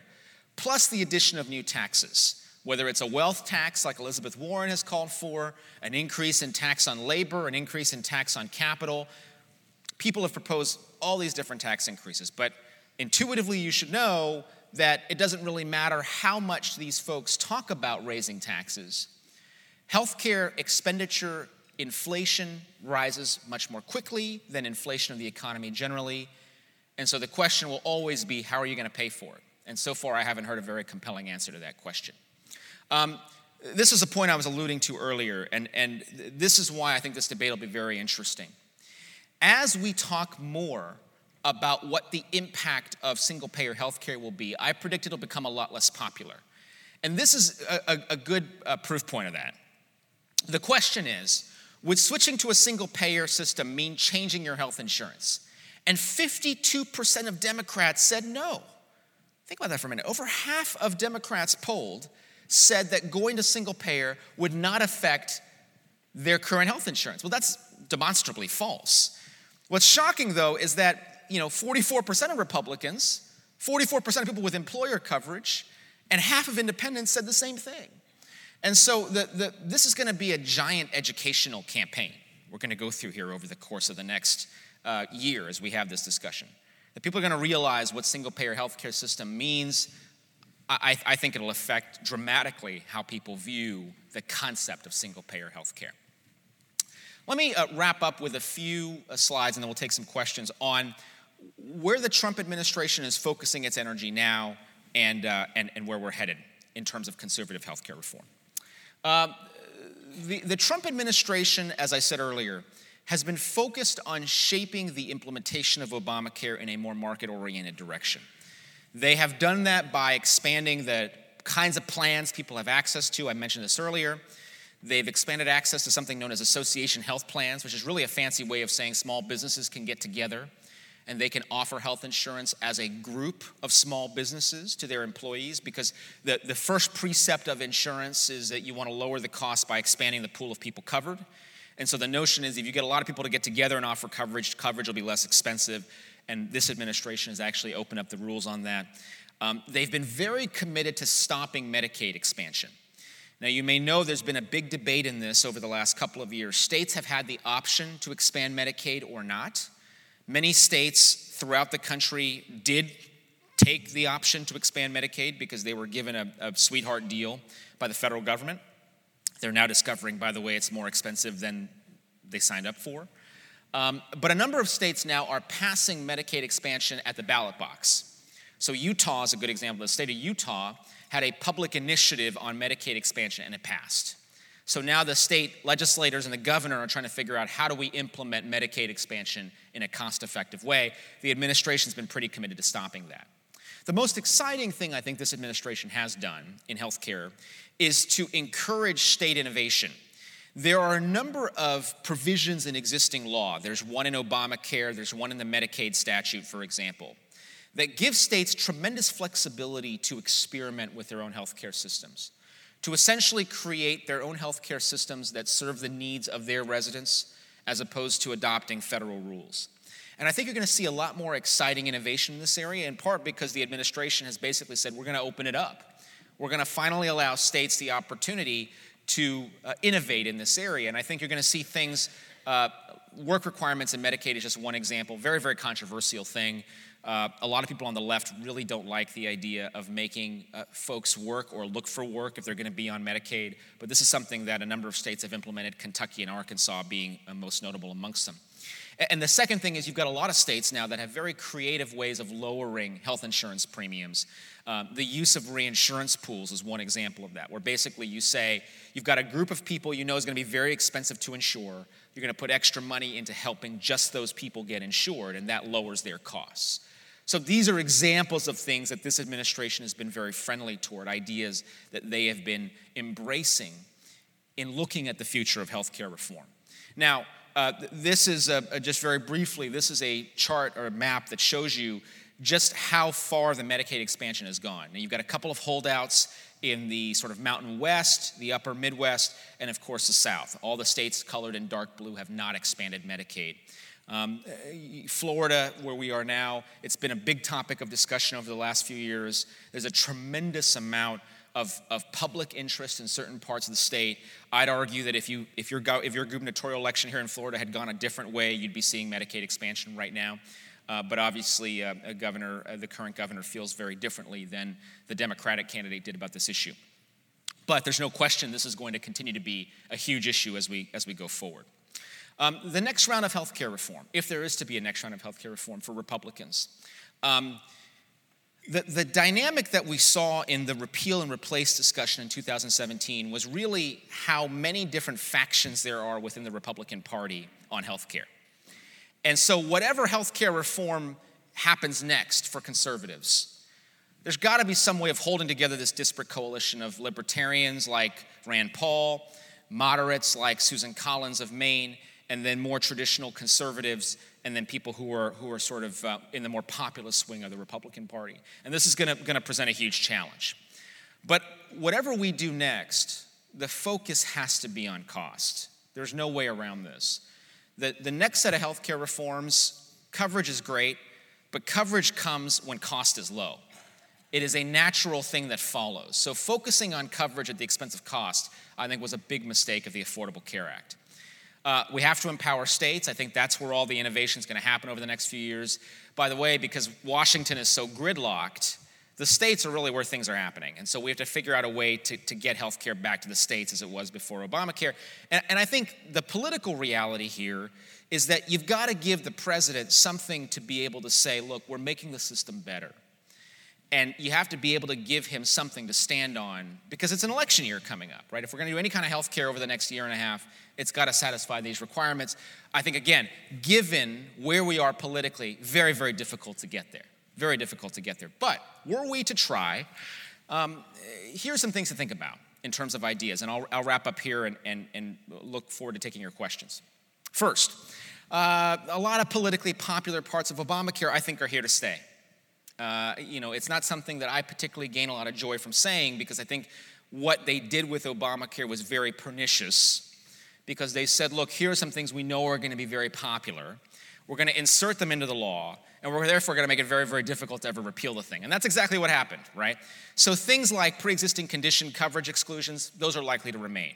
[0.56, 4.84] plus the addition of new taxes whether it's a wealth tax like Elizabeth Warren has
[4.84, 9.08] called for, an increase in tax on labor, an increase in tax on capital.
[10.00, 12.52] People have proposed all these different tax increases, but
[13.00, 18.06] intuitively you should know that it doesn't really matter how much these folks talk about
[18.06, 19.08] raising taxes.
[19.92, 26.28] Healthcare expenditure inflation rises much more quickly than inflation of the economy generally.
[26.98, 29.44] And so the question will always be how are you going to pay for it?
[29.66, 32.16] And so far, I haven't heard a very compelling answer to that question.
[32.90, 33.20] Um,
[33.76, 36.04] this is a point I was alluding to earlier, and, and
[36.36, 38.48] this is why I think this debate will be very interesting.
[39.42, 40.98] As we talk more
[41.48, 45.50] about what the impact of single payer healthcare will be, I predict it'll become a
[45.50, 46.36] lot less popular.
[47.04, 49.56] And this is a, a, a good uh, proof point of that.
[50.48, 51.50] The question is
[51.84, 55.40] Would switching to a single payer system mean changing your health insurance?
[55.88, 58.62] And 52% of Democrats said no.
[59.46, 60.06] Think about that for a minute.
[60.06, 62.10] Over half of Democrats polled
[62.50, 65.42] said that going to single payer would not affect
[66.14, 67.24] their current health insurance.
[67.24, 67.58] Well, that's
[67.88, 69.18] demonstrably false.
[69.70, 75.00] What's shocking, though, is that you know 44% of Republicans, 44% of people with employer
[75.00, 75.68] coverage,
[76.12, 77.90] and half of independents said the same thing.
[78.64, 82.12] And so the, the, this is going to be a giant educational campaign
[82.52, 84.48] we're going to go through here over the course of the next
[84.86, 86.48] uh, year as we have this discussion.
[86.94, 89.90] That people are going to realize what single payer healthcare system means,
[90.70, 95.92] I, I think it'll affect dramatically how people view the concept of single payer healthcare.
[97.28, 100.06] Let me uh, wrap up with a few uh, slides and then we'll take some
[100.06, 100.96] questions on
[101.58, 104.58] where the Trump administration is focusing its energy now
[104.96, 106.38] and, uh, and, and where we're headed
[106.76, 108.24] in terms of conservative health care reform.
[109.04, 109.28] Uh,
[110.26, 112.64] the, the Trump administration, as I said earlier,
[113.06, 118.22] has been focused on shaping the implementation of Obamacare in a more market oriented direction.
[118.94, 121.12] They have done that by expanding the
[121.44, 123.30] kinds of plans people have access to.
[123.30, 124.20] I mentioned this earlier.
[124.84, 128.44] They've expanded access to something known as association health plans, which is really a fancy
[128.44, 130.50] way of saying small businesses can get together
[131.08, 135.60] and they can offer health insurance as a group of small businesses to their employees
[135.60, 135.94] because
[136.24, 139.78] the, the first precept of insurance is that you want to lower the cost by
[139.78, 141.20] expanding the pool of people covered.
[141.78, 143.78] And so the notion is if you get a lot of people to get together
[143.78, 145.88] and offer coverage, coverage will be less expensive.
[146.28, 148.88] And this administration has actually opened up the rules on that.
[149.40, 152.72] Um, they've been very committed to stopping Medicaid expansion.
[153.40, 156.24] Now, you may know there's been a big debate in this over the last couple
[156.24, 156.58] of years.
[156.58, 159.70] States have had the option to expand Medicaid or not.
[160.28, 162.92] Many states throughout the country did
[163.58, 167.40] take the option to expand Medicaid because they were given a, a sweetheart deal
[167.80, 168.60] by the federal government.
[169.40, 171.70] They're now discovering, by the way, it's more expensive than
[172.30, 173.08] they signed up for.
[173.74, 178.22] Um, but a number of states now are passing Medicaid expansion at the ballot box.
[178.60, 179.84] So Utah is a good example.
[179.84, 180.74] The state of Utah
[181.10, 184.17] had a public initiative on Medicaid expansion and it passed.
[184.68, 187.74] So now the state legislators and the governor are trying to figure out how do
[187.74, 190.92] we implement Medicaid expansion in a cost effective way.
[191.22, 193.28] The administration's been pretty committed to stopping that.
[193.86, 197.32] The most exciting thing I think this administration has done in healthcare
[197.80, 199.90] is to encourage state innovation.
[200.54, 203.60] There are a number of provisions in existing law.
[203.60, 207.16] There's one in Obamacare, there's one in the Medicaid statute, for example
[207.78, 212.32] that gives states tremendous flexibility to experiment with their own healthcare systems,
[212.88, 217.34] to essentially create their own healthcare systems that serve the needs of their residents
[217.68, 219.68] as opposed to adopting federal rules.
[220.18, 222.88] And I think you're going to see a lot more exciting innovation in this area,
[222.88, 226.00] in part because the administration has basically said we're going to open it up.
[226.40, 228.72] We're going to finally allow states the opportunity
[229.08, 230.88] to uh, innovate in this area.
[230.88, 232.10] And I think you're going to see things,
[232.46, 232.70] uh,
[233.18, 236.64] work requirements in Medicaid is just one example, very, very controversial thing.
[237.04, 240.46] Uh, a lot of people on the left really don't like the idea of making
[240.54, 243.88] uh, folks work or look for work if they're going to be on Medicaid, but
[243.88, 247.34] this is something that a number of states have implemented, Kentucky and Arkansas being uh,
[247.34, 248.36] most notable amongst them.
[249.12, 251.34] And the second thing is, you've got a lot of states now that have very
[251.34, 254.26] creative ways of lowering health insurance premiums.
[254.66, 258.64] Um, the use of reinsurance pools is one example of that, where basically you say
[258.94, 261.36] you've got a group of people you know is going to be very expensive to
[261.36, 261.86] insure.
[262.16, 265.68] You're going to put extra money into helping just those people get insured, and that
[265.68, 266.80] lowers their costs.
[267.28, 271.66] So these are examples of things that this administration has been very friendly toward, ideas
[271.92, 273.74] that they have been embracing
[274.56, 276.46] in looking at the future of healthcare reform.
[276.96, 280.92] Now, uh, this is a, a, just very briefly, this is a chart or a
[280.92, 282.00] map that shows you
[282.40, 284.88] just how far the Medicaid expansion has gone.
[284.94, 286.30] Now, you've got a couple of holdouts
[286.62, 290.58] in the sort of Mountain West, the Upper Midwest, and of course the South.
[290.62, 293.58] All the states colored in dark blue have not expanded Medicaid.
[294.10, 294.40] Um,
[295.08, 298.86] Florida, where we are now, it's been a big topic of discussion over the last
[298.86, 299.48] few years.
[299.72, 301.22] There's a tremendous amount
[301.56, 304.20] of, of public interest in certain parts of the state.
[304.52, 307.74] I'd argue that if, you, if, your, if your gubernatorial election here in Florida had
[307.74, 310.40] gone a different way, you'd be seeing Medicaid expansion right now.
[310.88, 315.68] Uh, but obviously, uh, governor, uh, the current governor feels very differently than the Democratic
[315.68, 316.74] candidate did about this issue.
[317.66, 320.70] But there's no question this is going to continue to be a huge issue as
[320.70, 321.66] we, as we go forward.
[322.40, 325.16] Um, the next round of healthcare reform, if there is to be a next round
[325.16, 326.70] of healthcare reform for Republicans,
[327.24, 327.60] um,
[328.70, 333.48] the, the dynamic that we saw in the repeal and replace discussion in 2017 was
[333.48, 338.26] really how many different factions there are within the Republican Party on healthcare.
[339.24, 341.18] And so, whatever healthcare reform
[341.54, 343.66] happens next for conservatives,
[344.24, 348.26] there's got to be some way of holding together this disparate coalition of libertarians like
[348.46, 349.24] Rand Paul,
[349.70, 351.98] moderates like Susan Collins of Maine,
[352.30, 356.18] and then more traditional conservatives, and then people who are, who are sort of uh,
[356.34, 358.38] in the more populist wing of the Republican Party.
[358.66, 360.56] And this is going to present a huge challenge.
[361.26, 361.42] But
[361.78, 365.70] whatever we do next, the focus has to be on cost.
[365.94, 367.22] There's no way around this.
[367.78, 370.98] The, the next set of healthcare reforms, coverage is great,
[371.52, 373.60] but coverage comes when cost is low.
[374.32, 376.18] It is a natural thing that follows.
[376.18, 379.88] So, focusing on coverage at the expense of cost, I think, was a big mistake
[379.88, 380.98] of the Affordable Care Act.
[381.68, 383.10] Uh, we have to empower states.
[383.10, 385.38] I think that's where all the innovation is going to happen over the next few
[385.38, 385.80] years.
[386.16, 388.78] By the way, because Washington is so gridlocked,
[389.18, 390.76] the states are really where things are happening.
[390.78, 393.20] And so we have to figure out a way to, to get health care back
[393.24, 394.94] to the states as it was before Obamacare.
[395.30, 397.70] And, and I think the political reality here
[398.12, 401.64] is that you've got to give the president something to be able to say, look,
[401.68, 402.94] we're making the system better.
[403.90, 407.24] And you have to be able to give him something to stand on because it's
[407.24, 408.44] an election year coming up, right?
[408.44, 410.14] If we're going to do any kind of health care over the next year and
[410.14, 412.36] a half, it's got to satisfy these requirements.
[412.74, 413.30] I think, again,
[413.62, 417.06] given where we are politically, very, very difficult to get there.
[417.38, 418.32] Very difficult to get there.
[418.40, 419.88] But were we to try,
[420.50, 420.84] um,
[421.34, 423.42] here's some things to think about in terms of ideas.
[423.42, 426.82] And I'll, I'll wrap up here and, and, and look forward to taking your questions.
[427.32, 427.72] First,
[428.30, 431.98] Uh, a lot of politically popular parts of Obamacare, I think, are here to stay.
[432.80, 435.72] Uh, you know, it's not something that I particularly gain a lot of joy from
[435.72, 436.70] saying because I think
[437.10, 440.16] what they did with Obamacare was very pernicious
[440.66, 443.10] because they said, look, here are some things we know are going to be very
[443.10, 443.78] popular.
[444.28, 446.86] We're going to insert them into the law, and we're therefore going to make it
[446.86, 448.44] very, very difficult to ever repeal the thing.
[448.44, 449.78] And that's exactly what happened, right?
[450.16, 453.94] So things like pre existing condition coverage exclusions, those are likely to remain.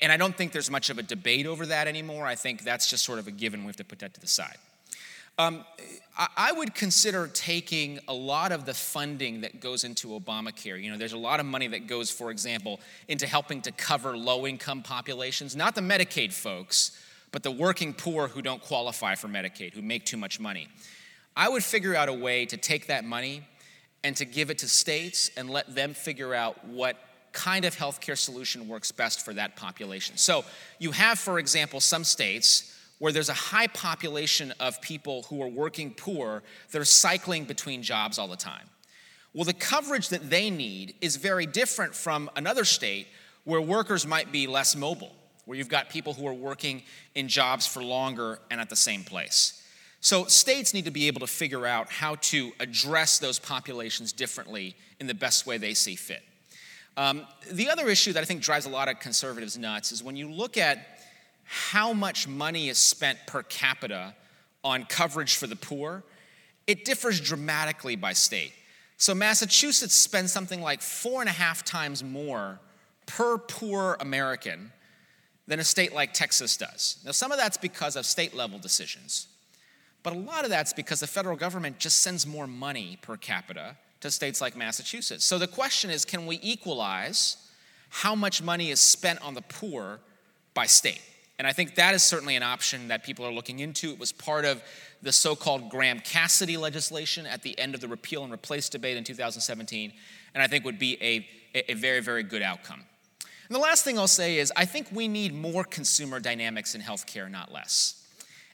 [0.00, 2.26] And I don't think there's much of a debate over that anymore.
[2.26, 3.60] I think that's just sort of a given.
[3.60, 4.56] We have to put that to the side.
[5.36, 5.64] Um,
[6.16, 10.80] I would consider taking a lot of the funding that goes into Obamacare.
[10.80, 12.78] You know, there's a lot of money that goes, for example,
[13.08, 16.96] into helping to cover low income populations, not the Medicaid folks,
[17.32, 20.68] but the working poor who don't qualify for Medicaid, who make too much money.
[21.36, 23.42] I would figure out a way to take that money
[24.04, 26.96] and to give it to states and let them figure out what
[27.32, 30.16] kind of healthcare solution works best for that population.
[30.16, 30.44] So
[30.78, 35.48] you have, for example, some states where there's a high population of people who are
[35.48, 38.68] working poor that are cycling between jobs all the time.
[39.32, 43.08] Well, the coverage that they need is very different from another state
[43.42, 45.12] where workers might be less mobile,
[45.44, 46.82] where you've got people who are working
[47.14, 49.60] in jobs for longer and at the same place.
[50.00, 54.76] So, states need to be able to figure out how to address those populations differently
[55.00, 56.22] in the best way they see fit.
[56.96, 60.14] Um, the other issue that I think drives a lot of conservatives nuts is when
[60.14, 60.93] you look at
[61.44, 64.14] how much money is spent per capita
[64.62, 66.02] on coverage for the poor,
[66.66, 68.52] it differs dramatically by state.
[68.96, 72.60] So, Massachusetts spends something like four and a half times more
[73.06, 74.72] per poor American
[75.46, 76.98] than a state like Texas does.
[77.04, 79.26] Now, some of that's because of state level decisions,
[80.02, 83.76] but a lot of that's because the federal government just sends more money per capita
[84.00, 85.24] to states like Massachusetts.
[85.24, 87.36] So, the question is can we equalize
[87.90, 90.00] how much money is spent on the poor
[90.54, 91.02] by state?
[91.38, 93.90] And I think that is certainly an option that people are looking into.
[93.90, 94.62] It was part of
[95.02, 98.96] the so called Graham Cassidy legislation at the end of the repeal and replace debate
[98.96, 99.92] in 2017,
[100.34, 101.26] and I think would be a,
[101.70, 102.84] a very, very good outcome.
[103.48, 106.80] And the last thing I'll say is I think we need more consumer dynamics in
[106.80, 108.00] healthcare, not less.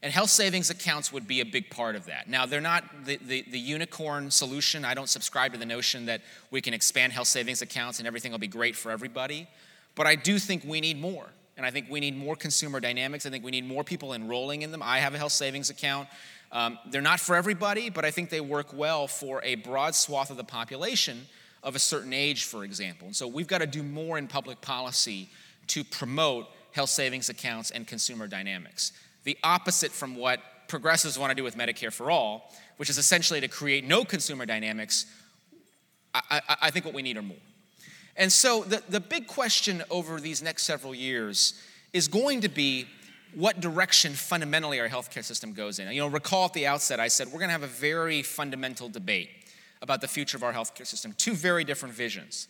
[0.03, 2.29] And health savings accounts would be a big part of that.
[2.29, 4.83] Now, they're not the, the, the, unicorn solution.
[4.83, 8.33] I don't subscribe to the notion that we can expand health savings accounts and everything
[8.33, 9.47] will be great for everybody.
[9.95, 11.29] But I do think we need more.
[11.61, 13.27] And I think we need more consumer dynamics.
[13.27, 14.83] I think we need more people enrolling in them.
[14.83, 16.09] I have a health savings account.
[16.53, 20.31] Um, they're not for everybody, but I think they work well for a broad swath
[20.31, 21.27] of the population
[21.63, 23.09] of a certain age, for example.
[23.09, 25.29] And so we've got to do more in public policy
[25.67, 28.93] to promote health savings accounts and consumer dynamics.
[29.25, 33.43] The opposite from what progressives want to do with Medicare for All, which is essentially
[33.43, 35.05] to create no consumer dynamics.
[36.15, 37.37] I, I, I think what we need are more.
[38.21, 41.55] And so the, the big question over these next several years
[41.95, 42.87] is going to be
[43.35, 45.91] what direction fundamentally our healthcare system goes in.
[45.91, 48.91] You know, recall at the outset, I said we're going to have a very fundamental
[48.91, 49.31] debate
[49.81, 51.15] about the future of our healthcare system.
[51.17, 52.49] Two very different visions.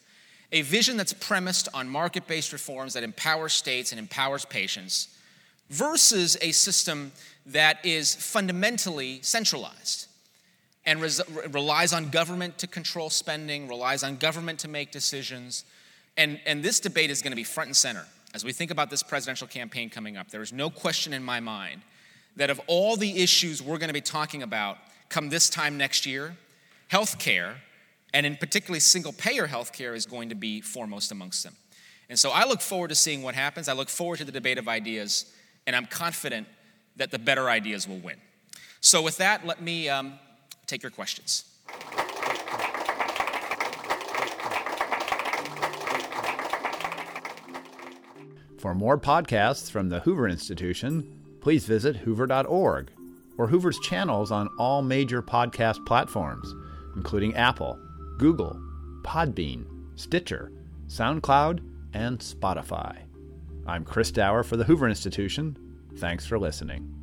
[0.50, 5.16] A vision that's premised on market based reforms that empower states and empowers patients,
[5.68, 7.12] versus a system
[7.46, 10.08] that is fundamentally centralized
[10.86, 11.20] and res-
[11.50, 15.64] relies on government to control spending, relies on government to make decisions.
[16.16, 18.06] And, and this debate is going to be front and center.
[18.32, 21.40] As we think about this presidential campaign coming up, there is no question in my
[21.40, 21.82] mind
[22.36, 24.78] that of all the issues we're going to be talking about
[25.08, 26.36] come this time next year,
[26.90, 27.56] healthcare,
[28.14, 31.54] and in particularly single payer healthcare, is going to be foremost amongst them.
[32.08, 33.68] And so I look forward to seeing what happens.
[33.68, 35.32] I look forward to the debate of ideas,
[35.66, 36.46] and I'm confident
[36.96, 38.16] that the better ideas will win.
[38.80, 40.18] So, with that, let me um,
[40.70, 41.44] take your questions.
[48.58, 52.90] For more podcasts from the Hoover Institution, please visit hoover.org
[53.38, 56.54] or Hoover's channels on all major podcast platforms,
[56.94, 57.78] including Apple,
[58.18, 58.60] Google,
[59.02, 59.64] Podbean,
[59.98, 60.52] Stitcher,
[60.88, 61.60] SoundCloud,
[61.94, 62.98] and Spotify.
[63.66, 65.56] I'm Chris Dauer for the Hoover Institution.
[65.96, 66.99] Thanks for listening.